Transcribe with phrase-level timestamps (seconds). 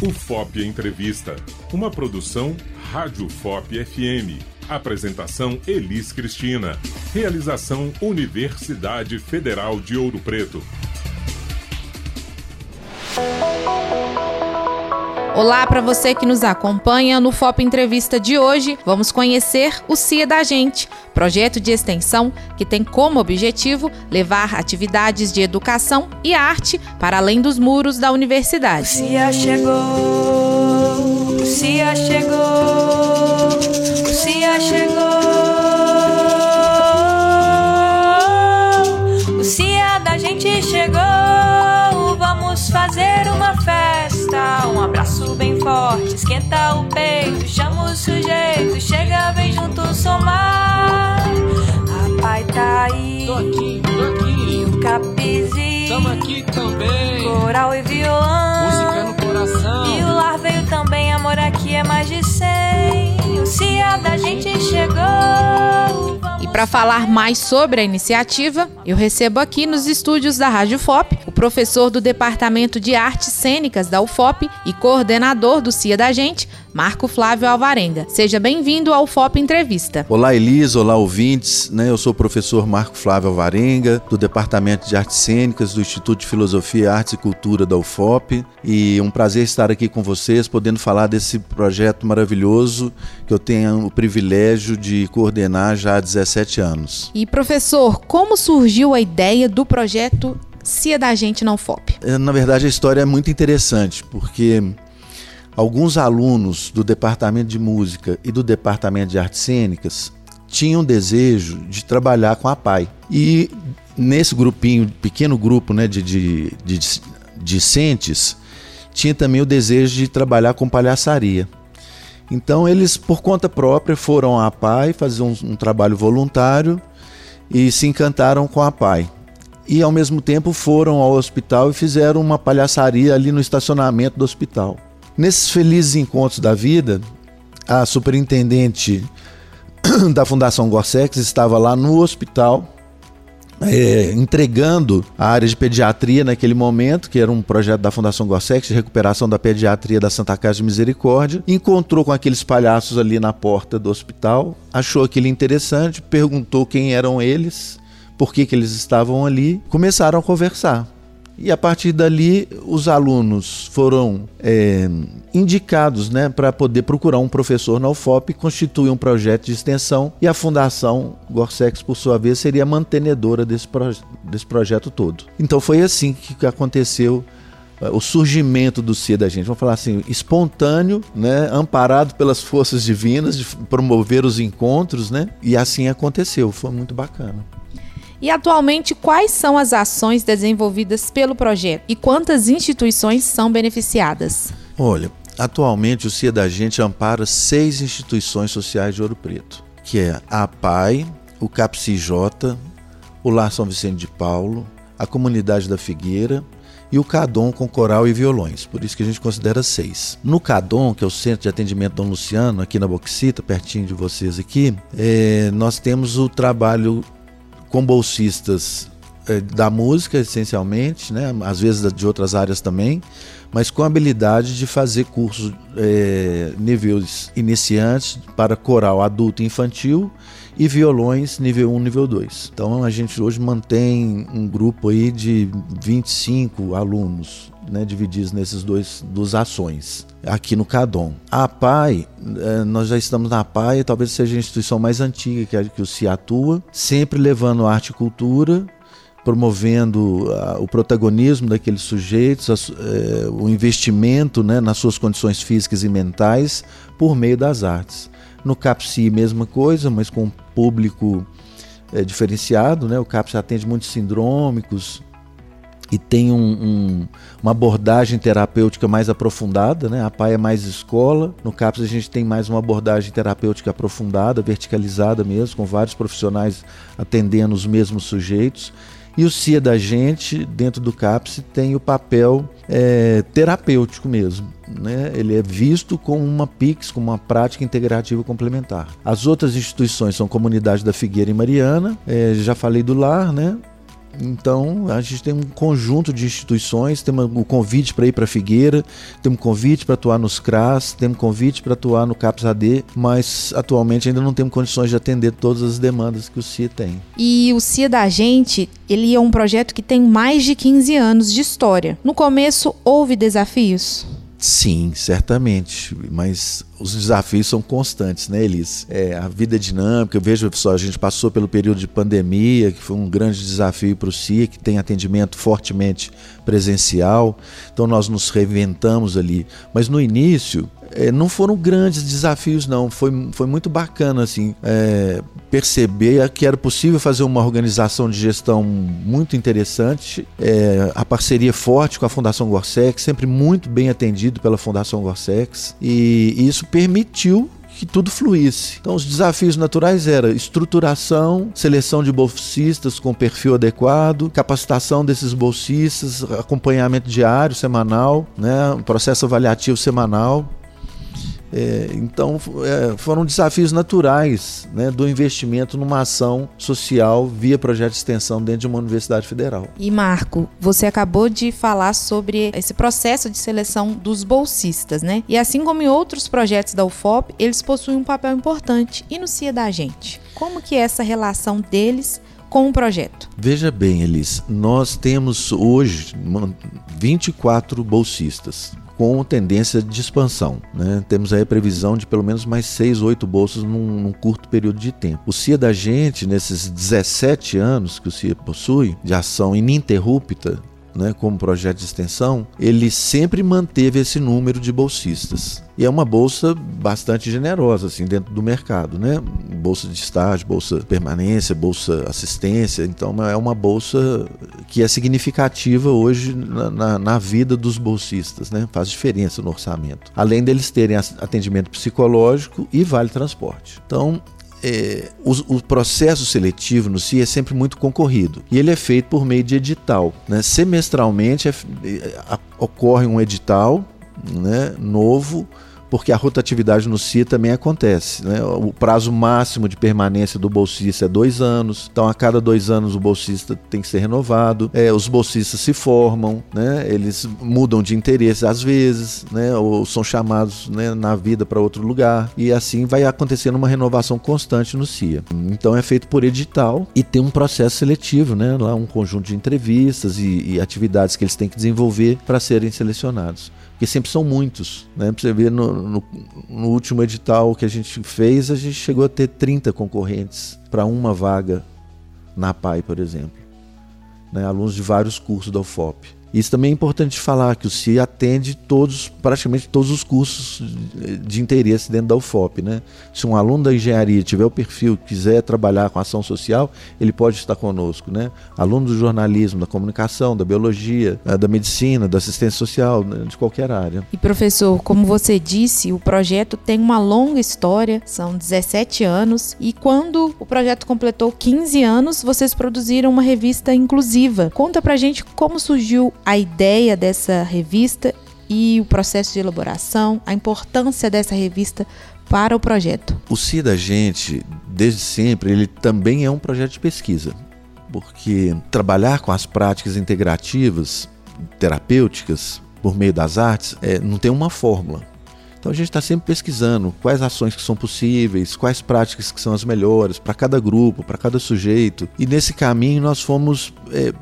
[0.00, 1.34] O FOP Entrevista,
[1.72, 2.56] uma produção
[2.92, 4.40] Rádio FOP FM.
[4.68, 6.78] Apresentação Elis Cristina.
[7.12, 10.62] Realização Universidade Federal de Ouro Preto.
[15.38, 18.76] Olá para você que nos acompanha no FOP Entrevista de hoje.
[18.84, 25.32] Vamos conhecer o CIA da Gente, projeto de extensão que tem como objetivo levar atividades
[25.32, 28.82] de educação e arte para além dos muros da universidade.
[28.82, 29.74] O CIA chegou,
[31.40, 33.37] o CIA chegou,
[45.90, 51.22] forte, esquenta o peito, chama o sujeito, chega, vem junto somar.
[51.26, 54.60] A pai tá aí, Tô aqui, tô aqui.
[54.60, 57.24] e o capizinho, Tamo aqui também.
[57.24, 58.64] coral e violão.
[58.66, 59.86] Música no coração.
[59.86, 63.16] E o lar veio também, amor, aqui é mais de cem.
[63.40, 66.18] O CIA da gente chegou.
[66.40, 71.16] E para falar mais sobre a iniciativa, eu recebo aqui nos estúdios da Rádio FOP
[71.38, 77.06] professor do Departamento de Artes Cênicas da UFOP e coordenador do CIA da Gente, Marco
[77.06, 78.06] Flávio Alvarenga.
[78.08, 80.04] Seja bem-vindo ao FOP Entrevista.
[80.08, 81.70] Olá, Elis, olá, ouvintes.
[81.70, 81.90] Né?
[81.90, 86.26] Eu sou o professor Marco Flávio Alvarenga, do Departamento de Artes Cênicas do Instituto de
[86.26, 88.44] Filosofia, Artes e Cultura da UFOP.
[88.64, 92.92] E um prazer estar aqui com vocês, podendo falar desse projeto maravilhoso
[93.28, 97.12] que eu tenho o privilégio de coordenar já há 17 anos.
[97.14, 100.36] E professor, como surgiu a ideia do projeto
[100.68, 101.96] CIA da Gente na UFOP?
[102.02, 104.62] É, Na verdade, a história é muito interessante, porque
[105.56, 110.12] alguns alunos do Departamento de Música e do Departamento de Artes Cênicas
[110.46, 112.86] tinham desejo de trabalhar com a PAI.
[113.10, 113.50] E
[113.96, 116.78] nesse grupinho, pequeno grupo né, de, de, de
[117.38, 118.36] discentes,
[118.92, 121.48] tinha também o desejo de trabalhar com palhaçaria.
[122.30, 126.80] Então eles, por conta própria, foram à PAI fazer um, um trabalho voluntário
[127.50, 129.10] e se encantaram com a PAI
[129.68, 134.24] e ao mesmo tempo foram ao hospital e fizeram uma palhaçaria ali no estacionamento do
[134.24, 134.76] hospital.
[135.16, 137.00] Nesses felizes encontros da vida,
[137.66, 139.04] a superintendente
[140.14, 142.74] da Fundação Gorsex estava lá no hospital
[143.60, 148.68] é, entregando a área de pediatria naquele momento, que era um projeto da Fundação Gorsex
[148.68, 151.42] de recuperação da pediatria da Santa Casa de Misericórdia.
[151.46, 157.20] Encontrou com aqueles palhaços ali na porta do hospital, achou aquilo interessante, perguntou quem eram
[157.20, 157.78] eles
[158.18, 160.86] por que, que eles estavam ali, começaram a conversar.
[161.40, 164.90] E a partir dali, os alunos foram é,
[165.32, 170.26] indicados né, para poder procurar um professor na UFOP, constituir um projeto de extensão e
[170.26, 175.24] a Fundação Gorsex, por sua vez, seria mantenedora desse, proje desse projeto todo.
[175.38, 177.24] Então foi assim que aconteceu
[177.80, 182.82] é, o surgimento do CIA da gente, vamos falar assim, espontâneo, né, amparado pelas forças
[182.82, 187.46] divinas de promover os encontros, né, e assim aconteceu, foi muito bacana.
[188.20, 194.52] E atualmente, quais são as ações desenvolvidas pelo projeto e quantas instituições são beneficiadas?
[194.76, 200.20] Olha, atualmente o CIA da Gente ampara seis instituições sociais de Ouro Preto, que é
[200.28, 201.06] a PAI,
[201.38, 202.56] o CAPCJ,
[203.22, 204.66] o Lar São Vicente de Paulo,
[204.98, 206.42] a Comunidade da Figueira
[206.90, 210.18] e o CADOM com coral e violões, por isso que a gente considera seis.
[210.24, 213.94] No CADOM, que é o Centro de Atendimento Dom Luciano, aqui na Boxita, pertinho de
[213.94, 217.04] vocês aqui, é, nós temos o trabalho
[217.68, 218.90] com bolsistas
[219.26, 221.34] é, da música, essencialmente, né?
[221.42, 223.02] às vezes de outras áreas também,
[223.52, 230.10] mas com a habilidade de fazer cursos é, níveis iniciantes para coral adulto e infantil
[230.58, 232.50] e violões nível 1, nível 2.
[232.52, 235.48] Então a gente hoje mantém um grupo aí de
[235.82, 241.14] 25 alunos, né, divididos nesses dois duas ações aqui no Cadom.
[241.30, 242.08] A PAI,
[242.66, 246.08] nós já estamos na PAI, talvez seja a instituição mais antiga que, que o CI
[246.08, 248.66] atua, sempre levando arte e cultura,
[249.24, 252.74] promovendo uh, o protagonismo daqueles sujeitos, uh,
[253.30, 256.64] o investimento né, nas suas condições físicas e mentais
[256.96, 258.10] por meio das artes.
[258.44, 261.26] No CAPSI, mesma coisa, mas com um público
[261.92, 262.88] é, diferenciado.
[262.88, 262.98] Né?
[262.98, 265.02] O CAPSI atende muitos sindrômicos
[265.90, 267.08] e tem um, um,
[267.42, 269.88] uma abordagem terapêutica mais aprofundada.
[269.88, 270.04] Né?
[270.04, 271.34] A PAI é mais escola.
[271.42, 276.64] No CAPS a gente tem mais uma abordagem terapêutica aprofundada, verticalizada mesmo, com vários profissionais
[276.96, 278.72] atendendo os mesmos sujeitos.
[279.18, 284.46] E o CIA da gente, dentro do CAPS, tem o papel é, terapêutico mesmo.
[284.68, 285.10] Né?
[285.12, 288.86] Ele é visto como uma PIX, como uma prática integrativa complementar.
[289.04, 293.58] As outras instituições são Comunidade da Figueira e Mariana, é, já falei do lar, né?
[294.20, 298.84] Então, a gente tem um conjunto de instituições, temos o convite para ir para Figueira,
[299.22, 302.84] temos um convite para atuar nos CRAS, temos um convite para atuar no CAPS AD,
[302.94, 307.00] mas atualmente ainda não temos condições de atender todas as demandas que o CIA tem.
[307.16, 311.32] E o CIA da gente, ele é um projeto que tem mais de 15 anos
[311.32, 311.98] de história.
[312.02, 314.06] No começo, houve desafios?
[314.38, 318.86] Sim, certamente, mas os desafios são constantes, né, Elis?
[318.88, 322.72] É, a vida é dinâmica, eu vejo só, a gente passou pelo período de pandemia,
[322.72, 326.10] que foi um grande desafio para o CIA, que tem atendimento fortemente
[326.44, 327.36] presencial,
[327.72, 329.46] então nós nos reinventamos ali.
[329.74, 332.90] Mas no início, é, não foram grandes desafios, não.
[332.90, 338.62] Foi, foi muito bacana assim, é, perceber que era possível fazer uma organização de gestão
[338.62, 340.26] muito interessante.
[340.40, 345.74] É, a parceria forte com a Fundação Gorsex, sempre muito bem atendido pela Fundação Gorsex,
[345.80, 348.78] e, e isso permitiu que tudo fluísse.
[348.80, 356.24] Então, os desafios naturais eram estruturação, seleção de bolsistas com perfil adequado, capacitação desses bolsistas,
[356.24, 360.48] acompanhamento diário, semanal, né, processo avaliativo semanal,
[361.52, 367.98] é, então é, foram desafios naturais né, do investimento numa ação social via projeto de
[367.98, 369.66] extensão dentro de uma universidade federal.
[369.78, 375.22] E Marco, você acabou de falar sobre esse processo de seleção dos bolsistas, né?
[375.28, 379.04] E assim como em outros projetos da UFOP, eles possuem um papel importante.
[379.10, 383.28] E no CIA da gente, como que é essa relação deles com o projeto?
[383.36, 386.14] Veja bem, Elis, nós temos hoje
[386.98, 390.60] 24 bolsistas com tendência de expansão.
[390.74, 391.04] Né?
[391.08, 394.80] Temos aí a previsão de pelo menos mais 6, 8 bolsas num, num, curto período
[394.80, 395.22] de tempo.
[395.24, 400.60] O CIA da gente, nesses 17 anos que o CIA possui, de ação ininterrupta,
[400.94, 405.62] né, como projeto de extensão, ele sempre manteve esse número de bolsistas.
[405.76, 409.20] E é uma bolsa bastante generosa assim dentro do mercado, né?
[409.62, 412.82] Bolsa de estágio, bolsa permanência, bolsa assistência.
[412.82, 414.26] Então é uma bolsa
[414.66, 418.68] que é significativa hoje na, na, na vida dos bolsistas, né?
[418.72, 420.10] Faz diferença no orçamento.
[420.16, 423.80] Além deles terem atendimento psicológico e vale transporte.
[423.86, 424.20] Então
[424.62, 429.06] é, o, o, processo seletivo no CIA é sempre muito concorrido e ele é feito
[429.06, 430.12] por meio de edital.
[430.28, 430.42] Né?
[430.42, 431.52] Semestralmente é,
[431.84, 433.84] é, ocorre um edital
[434.32, 435.48] né, novo
[435.90, 438.24] porque a rotatividade no CIA também acontece.
[438.24, 438.42] Né?
[438.42, 442.94] O prazo máximo de permanência do bolsista é dois anos, então a cada dois anos
[442.94, 444.70] o bolsista tem que ser renovado.
[444.72, 446.86] É, os bolsistas se formam, né?
[446.88, 449.54] eles mudam de interesse às vezes, né?
[449.54, 454.18] ou são chamados né, na vida para outro lugar, e assim vai acontecendo uma renovação
[454.18, 455.24] constante no CIA.
[455.50, 458.56] Então é feito por edital e tem um processo seletivo, né?
[458.58, 462.70] lá um conjunto de entrevistas e, e atividades que eles têm que desenvolver para serem
[462.70, 464.88] selecionados porque sempre são muitos.
[464.96, 465.12] Né?
[465.12, 466.04] Pra você ver, no, no,
[466.48, 470.84] no, último edital que a gente fez, a gente chegou a ter 30 concorrentes para
[470.84, 471.64] uma vaga
[472.36, 473.38] na PAI, por exemplo.
[474.32, 474.44] Né?
[474.44, 476.08] Alunos de vários cursos da UFOP.
[476.32, 480.62] Isso também é importante falar que o CIA atende todos, praticamente todos os cursos
[481.26, 482.62] de interesse dentro da UFOP.
[482.62, 482.82] Né?
[483.14, 486.70] Se um aluno da engenharia tiver o perfil, quiser trabalhar com ação social,
[487.00, 488.10] ele pode estar conosco.
[488.10, 488.30] Né?
[488.56, 493.24] Aluno do jornalismo, da comunicação, da biologia, eh, da medicina, da assistência social, né?
[493.26, 494.06] de qualquer área.
[494.12, 499.72] E professor, como você disse, o projeto tem uma longa história, são 17 anos, e
[499.72, 504.50] quando o projeto completou 15 anos, vocês produziram uma revista inclusiva.
[504.52, 508.14] Conta pra gente como surgiu a ideia dessa revista
[508.50, 511.86] e o processo de elaboração, a importância dessa revista
[512.28, 513.18] para o projeto.
[513.30, 517.34] O CIA da Gente, desde sempre, ele também é um projeto de pesquisa,
[517.90, 521.08] porque trabalhar com as práticas integrativas,
[521.58, 525.02] terapêuticas, por meio das artes, é, não tem uma fórmula.
[525.58, 529.54] Então a gente está sempre pesquisando quais ações que são possíveis, quais práticas que são
[529.54, 532.06] as melhores para cada grupo, para cada sujeito.
[532.18, 534.12] E nesse caminho nós fomos é,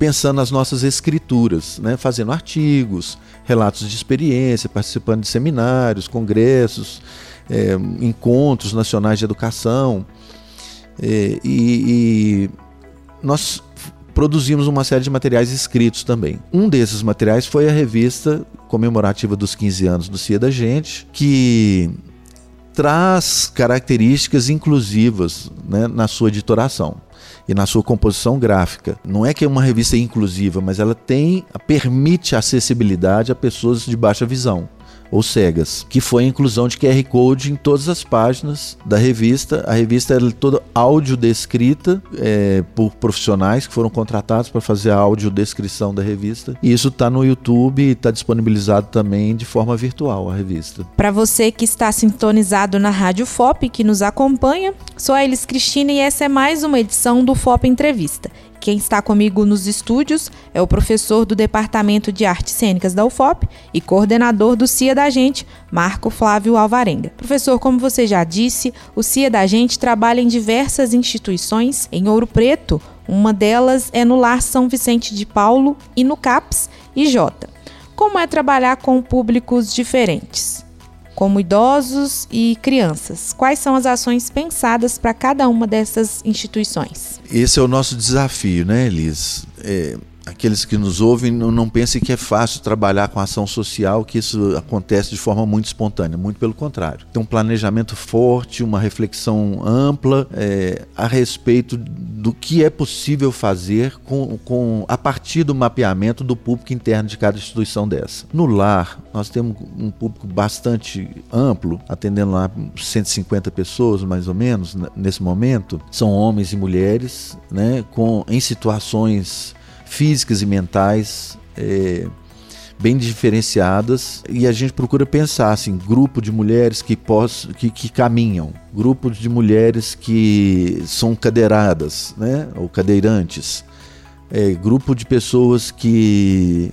[0.00, 1.94] pensando nas nossas escrituras, né?
[1.94, 7.02] fazendo artigos, relatos de experiência, participando de seminários, congressos,
[7.50, 10.06] é, encontros nacionais de educação.
[11.02, 12.50] É, e, e
[13.22, 13.62] nós
[14.14, 16.38] produzimos uma série de materiais escritos também.
[16.50, 21.90] Um desses materiais foi a revista comemorativa dos 15 anos do CIA da Gente, que
[22.72, 26.96] traz características inclusivas né, na sua editoração
[27.50, 28.96] e na sua composição gráfica.
[29.04, 33.96] Não é que é uma revista inclusiva, mas ela tem permite acessibilidade a pessoas de
[33.96, 34.68] baixa visão
[35.10, 39.64] ou cegas, que foi a inclusão de QR Code em todas as páginas da revista.
[39.66, 45.94] A revista é toda audiodescrita é, por profissionais que foram contratados para fazer a audiodescrição
[45.94, 46.56] da revista.
[46.62, 50.86] E isso está no YouTube e está disponibilizado também de forma virtual a revista.
[50.96, 55.92] Para você que está sintonizado na Rádio FOP, que nos acompanha, sou a Elis Cristina
[55.92, 58.30] e essa é mais uma edição do FOP Entrevista.
[58.60, 63.48] Quem está comigo nos estúdios é o professor do Departamento de Artes Cênicas da UFOP
[63.72, 67.10] e coordenador do CIA da Gente, Marco Flávio Alvarenga.
[67.16, 72.26] Professor, como você já disse, o CIA da Gente trabalha em diversas instituições em Ouro
[72.26, 72.80] Preto.
[73.08, 77.48] Uma delas é no Lar São Vicente de Paulo e no CAPS e J.
[77.96, 80.69] Como é trabalhar com públicos diferentes?
[81.20, 83.34] Como idosos e crianças.
[83.34, 87.20] Quais são as ações pensadas para cada uma dessas instituições?
[87.30, 89.44] Esse é o nosso desafio, né, Elis?
[89.62, 94.18] É, aqueles que nos ouvem não, pensem que é fácil trabalhar com ação social, que
[94.18, 97.06] isso acontece de forma muito espontânea, muito pelo contrário.
[97.12, 103.96] Tem um planejamento forte, uma reflexão ampla é, a respeito do que é possível fazer
[104.04, 108.26] com, com, a partir do mapeamento do público interno de cada instituição dessa.
[108.32, 114.76] No lar, nós temos um público bastante amplo, atendendo lá 150 pessoas mais ou menos
[114.94, 115.80] nesse momento.
[115.90, 119.54] São homens e mulheres, né, com, em situações
[119.90, 122.06] físicas e mentais é,
[122.80, 124.22] bem diferenciadas.
[124.30, 129.10] E a gente procura pensar assim grupo de mulheres que possam que, que caminham grupo
[129.10, 133.64] de mulheres que são cadeiradas né ou cadeirantes
[134.30, 136.70] é, grupo de pessoas que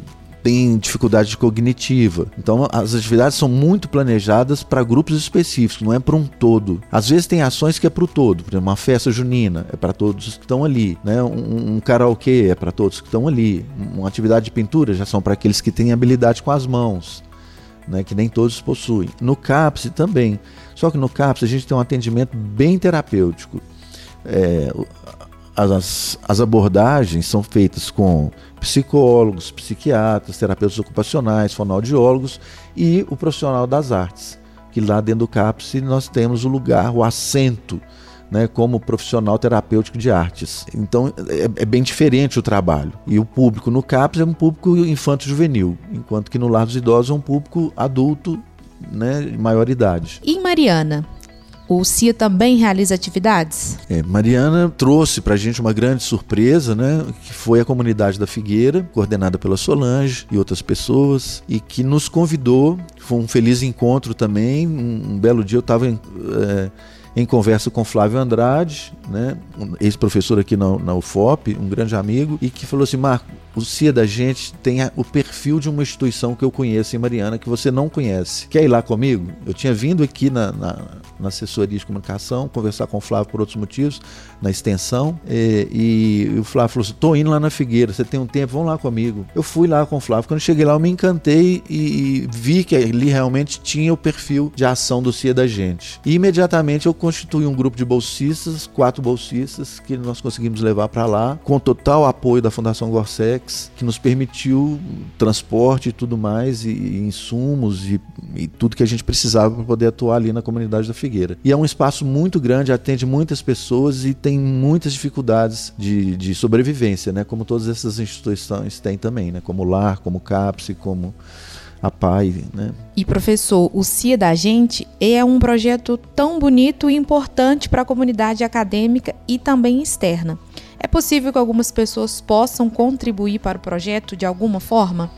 [0.48, 2.28] tem dificuldade cognitiva.
[2.40, 6.82] Então, as atividades são muito planejadas para grupos específicos, não é para um todo.
[6.90, 9.76] Às vezes tem ações que é para o todo, por exemplo, uma festa junina é
[9.76, 11.22] para todos que estão ali, né?
[11.22, 15.22] um, um karaokê é para todos que estão ali, uma atividade de pintura já são
[15.22, 17.22] para aqueles que têm habilidade com as mãos.
[17.86, 19.08] Né, que nem todos possuem.
[19.22, 20.38] No CAPS também.
[20.76, 23.62] Só que no CAPS a gente tem um atendimento bem terapêutico.
[24.26, 24.74] É,
[25.58, 32.40] as, as abordagens são feitas com psicólogos, psiquiatras, terapeutas ocupacionais, fonoaudiólogos
[32.76, 34.40] e o profissional das artes,
[34.72, 37.82] que lá dentro do CAPS nós temos o lugar, o assento,
[38.30, 40.66] né, como profissional terapêutico de artes.
[40.76, 42.94] Então é, é, bem diferente o trabalho.
[43.08, 47.10] E o público no CAPS é um público infanto-juvenil, enquanto que no Lar dos Idosos
[47.10, 48.40] é um público adulto,
[48.92, 50.22] né, maior idade.
[50.24, 51.04] E em Mariana,
[51.68, 53.78] o CIA também realiza atividades?
[53.90, 57.06] É, Mariana trouxe para a gente uma grande surpresa, né?
[57.24, 62.08] Que foi a comunidade da Figueira, coordenada pela Solange e outras pessoas, e que nos
[62.08, 62.80] convidou.
[62.98, 64.68] Foi um feliz encontro também.
[64.68, 66.00] Um, um belo dia eu estava em,
[66.34, 66.72] é,
[67.16, 69.38] em conversa com Flávio Andrade, né?
[69.60, 73.26] Um ex-professor aqui na, na UFOP, um grande amigo, e que falou assim: Marco,
[73.58, 77.40] o CIA da gente tem o perfil de uma instituição que eu conheço em Mariana
[77.40, 78.48] que você não conhece.
[78.48, 79.32] Quer ir lá comigo?
[79.48, 80.86] Eu tinha vindo aqui na, na,
[81.20, 84.00] na assessoria de comunicação, conversar com o Flávio por outros motivos,
[84.40, 88.20] na extensão, e, e o Flávio falou assim: tô indo lá na Figueira, você tem
[88.20, 89.26] um tempo, vamos lá comigo.
[89.34, 90.28] Eu fui lá com o Flávio.
[90.28, 94.54] Quando cheguei lá, eu me encantei e, e vi que ali realmente tinha o perfil
[94.56, 96.00] de ação do CIA da gente.
[96.06, 101.08] E imediatamente eu constituí um grupo de bolsistas, quatro bolsistas, que nós conseguimos levar para
[101.08, 104.80] lá, com total apoio da Fundação Gorsec que nos permitiu
[105.18, 108.00] transporte e tudo mais, e, e insumos e,
[108.36, 111.38] e, tudo que a gente precisava para poder atuar ali na comunidade da Figueira.
[111.44, 116.36] E é um espaço muito grande, atende muitas pessoas e tem muitas dificuldades de, de
[116.36, 117.24] sobrevivência, né?
[117.24, 119.42] como todas essas instituições têm também, né?
[119.42, 121.14] como o LAR, como o CAPSE, como
[121.82, 122.44] a PAI.
[122.54, 122.72] Né?
[122.96, 127.86] E professor, o CIA da Gente é um projeto tão bonito e importante para a
[127.86, 130.38] comunidade acadêmica e também externa.
[130.80, 135.10] É possível que algumas pessoas possam contribuir para o projeto de alguma forma?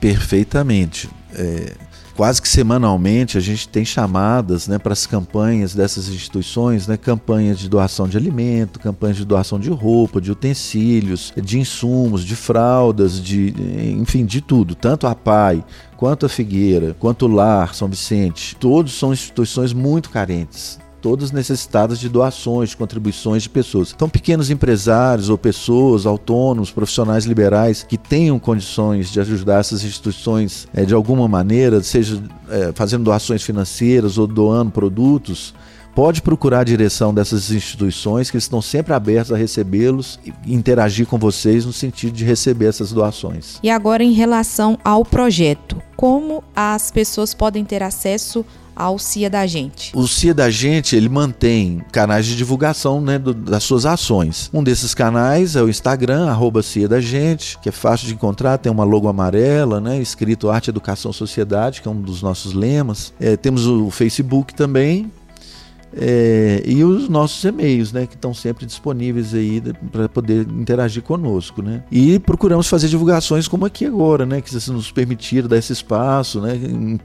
[0.00, 1.08] Perfeitamente.
[1.34, 1.74] É,
[2.18, 7.58] quase que semanalmente a gente tem chamadas né, para as campanhas dessas instituições, né, campanhas
[7.58, 13.22] de doação de alimento, campanhas de doação de roupa, de utensílios, de insumos, de fraldas,
[13.22, 13.54] de
[13.98, 14.74] enfim, de tudo.
[14.74, 15.64] Tanto a PAI,
[15.96, 21.98] quanto a Figueira, quanto o Lar, São Vicente, todos são instituições muito carentes todas necessitadas
[21.98, 23.92] de doações, de contribuições de pessoas.
[23.94, 30.68] Então, pequenos empresários ou pessoas, autônomos, profissionais liberais que tenham condições de ajudar essas instituições
[30.74, 35.54] é, de alguma maneira, seja é, fazendo doações financeiras ou doando produtos,
[35.98, 41.18] pode procurar a direção dessas instituições que estão sempre abertas a recebê-los e interagir com
[41.18, 43.58] vocês no sentido de receber essas doações.
[43.64, 48.46] E agora em relação ao projeto, como as pessoas podem ter acesso
[48.78, 49.90] ao CIA da Gente?
[49.94, 54.48] O CIA da Gente ele mantém canais de divulgação né, do, das suas ações.
[54.54, 58.56] Um desses canais é o Instagram, arroba CIA da Gente, que é fácil de encontrar,
[58.58, 63.12] tem uma logo amarela, né, escrito Arte, Educação, Sociedade, que é um dos nossos lemas.
[63.18, 65.10] É, temos o Facebook também,
[65.96, 71.62] É, e os nossos e-mails, né, que estão sempre disponíveis aí para poder interagir conosco,
[71.62, 71.82] né?
[71.90, 76.40] E procuramos fazer divulgações como aqui agora, né, que vocês nos permitiram dar esse espaço,
[76.40, 76.54] né,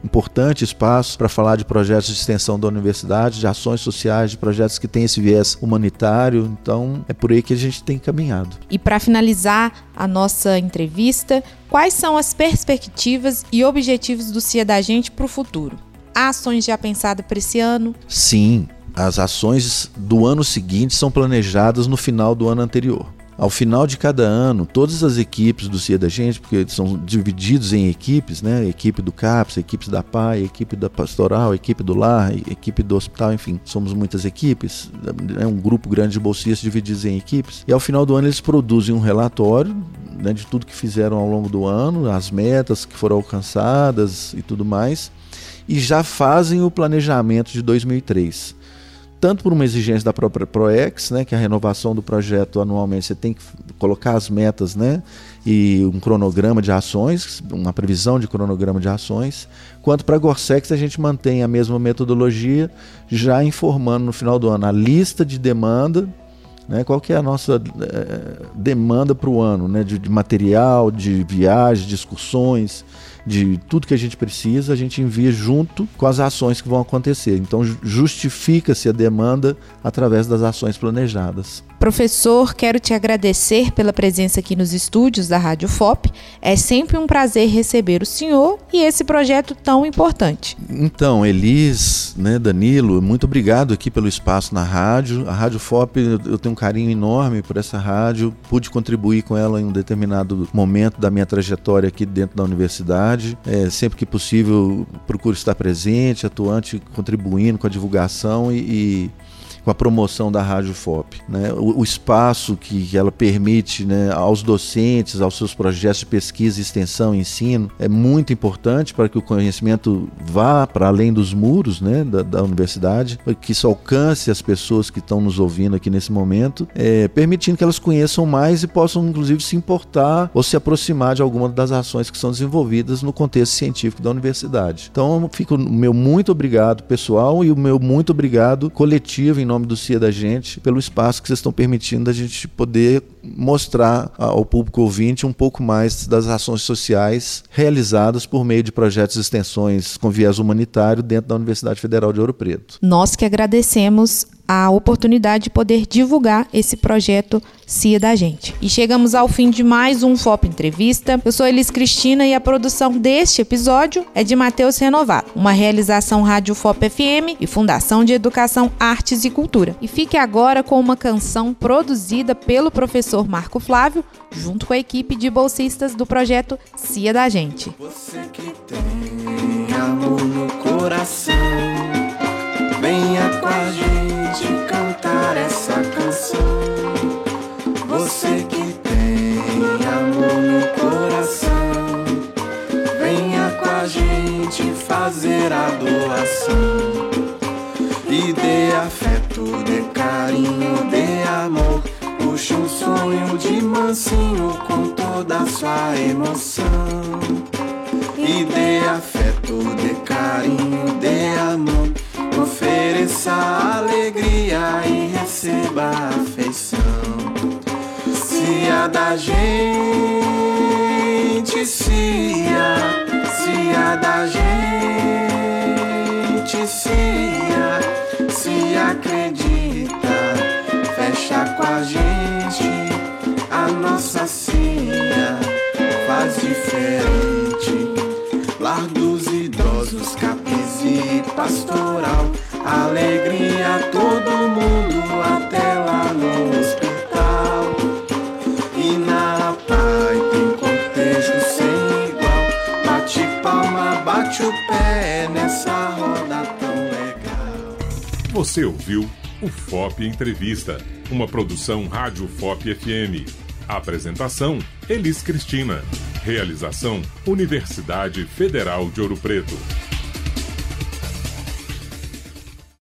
[0.04, 4.78] importante espaço para falar de projetos de extensão da universidade, de ações sociais, de projetos
[4.78, 6.58] que têm esse viés humanitário.
[6.62, 8.58] Então, é por aí que a gente tem caminhado.
[8.70, 14.82] E para finalizar a nossa entrevista, quais são as perspectivas e objetivos do CIA da
[14.82, 15.78] gente para o futuro?
[16.14, 17.96] Ações já pensadas para esse ano?
[18.08, 23.08] Sim, as ações do ano seguinte são planejadas no final do ano anterior.
[23.36, 27.74] Ao final de cada ano, todas as equipes do CIA da gente, porque são divididos
[27.74, 28.68] em equipes, né?
[28.68, 33.34] Equipe do CAPS, equipes da PAI, equipe da Pastoral, equipe do LAR, equipe do hospital,
[33.34, 34.92] enfim, somos muitas equipes,
[35.40, 37.64] é um grupo grande de bolsistas divididos em equipes.
[37.68, 39.76] E ao final do ano eles produzem um relatório
[40.16, 44.44] né, de tudo que fizeram ao longo do ano, as metas que foram alcançadas e
[44.44, 45.12] tudo mais
[45.68, 48.56] e já fazem o planejamento de 2003.
[49.20, 53.16] Tanto por uma exigência da própria ProEx, né, que a renovação do projeto anualmente, você
[53.16, 53.42] tem que
[53.80, 55.02] colocar as metas né,
[55.46, 59.48] e um cronograma de ações, uma previsão de cronograma de ações,
[59.82, 62.70] quanto para a Gorsex a gente mantém a mesma metodologia,
[63.08, 66.08] já informando no final do ano a lista de demanda
[66.68, 66.84] né?
[66.84, 69.84] Qual que é a nossa é, demanda para o ano, né?
[69.84, 72.86] De, de, material, de viagens, de excursões,
[73.26, 76.82] de tudo que a gente precisa, a gente envia junto com as ações que vão
[76.82, 77.38] acontecer.
[77.38, 81.64] Então justifica-se a demanda através das ações planejadas.
[81.84, 86.10] Professor, quero te agradecer pela presença aqui nos estúdios da Rádio FOP.
[86.42, 90.56] É sempre um prazer receber o senhor e esse projeto tão importante.
[90.70, 95.28] Então, Elis, né, Danilo, muito obrigado aqui pelo espaço na rádio.
[95.28, 98.34] A Rádio FOP, eu tenho um carinho enorme por essa rádio.
[98.50, 103.13] Pude contribuir com ela em um determinado momento da minha trajetória aqui dentro da universidade.
[103.46, 109.12] É, sempre que possível, procuro estar presente, atuante, contribuindo com a divulgação e, e
[109.64, 111.22] com a promoção da Rádio FOP.
[111.28, 111.52] Né?
[111.54, 117.16] O, o espaço que, ela permite né, aos docentes, aos seus projetos de pesquisa, extensão
[117.16, 122.04] e ensino é muito importante para que o conhecimento vá para além dos muros né,
[122.04, 126.68] da, da, universidade, que isso alcance as pessoas que estão nos ouvindo aqui nesse momento,
[126.76, 131.22] é, permitindo que elas conheçam mais e possam, inclusive, se importar ou se aproximar de
[131.22, 134.90] alguma das ações que são desenvolvidas no contexto científico da universidade.
[134.92, 139.66] Então, fico o meu muito obrigado pessoal e o meu muito obrigado coletivo em nome
[139.66, 144.44] do CIA da gente, pelo espaço que vocês estão permitindo a gente poder mostrar ao
[144.44, 149.98] público ouvinte um pouco mais das ações sociais realizadas por meio de projetos e extensões
[149.98, 152.80] com viés humanitário dentro da Universidade Federal de Ouro Preto.
[152.82, 158.54] Nós que agradecemos a oportunidade de poder divulgar esse projeto CIA da gente.
[158.62, 161.20] E chegamos ao fim de mais um FOP Entrevista.
[161.24, 166.22] Eu sou Elis Cristina e a produção deste episódio é de Matheus Renovado, uma realização
[166.22, 169.76] Rádio FOP FM e Fundação de Educação, Artes e Cultura.
[169.82, 175.16] E fique agora com uma canção produzida pelo professor Marco Flávio, junto com a equipe
[175.16, 177.74] de bolsistas do projeto CIA da gente.
[177.80, 181.34] Você que tem amor no coração,
[182.82, 184.03] venha com a gente
[184.94, 186.40] cantar essa canção.
[187.88, 189.40] Você que tem
[189.88, 191.50] amor no coração,
[193.00, 197.12] venha com a gente fazer a doação.
[198.08, 201.82] E dê afeto, dê carinho, dê amor.
[202.20, 207.20] Puxe um sonho de mansinho com toda a sua emoção.
[208.18, 211.93] E dê afeto, dê carinho, dê amor.
[212.44, 216.78] Ofereça alegria e receba afeição.
[218.14, 219.34] Se a da gente,
[221.66, 222.76] se a,
[223.32, 224.44] se a da gente,
[226.68, 226.90] se
[227.56, 227.80] a,
[228.30, 230.14] se acredita,
[230.98, 232.94] fecha com a gente
[233.50, 235.40] a nossa cia
[236.06, 237.43] faz diferente.
[241.44, 242.32] Pastoral.
[242.66, 247.76] Alegria todo mundo até lá no hospital.
[248.78, 252.86] E na pai tem cortejo sem igual.
[252.86, 257.78] Bate palma, bate o pé nessa roda tão legal.
[258.32, 259.10] Você ouviu
[259.42, 260.78] o FOP Entrevista,
[261.12, 263.30] uma produção Rádio FOP FM.
[263.68, 265.84] Apresentação: Elis Cristina.
[266.24, 269.58] Realização: Universidade Federal de Ouro Preto.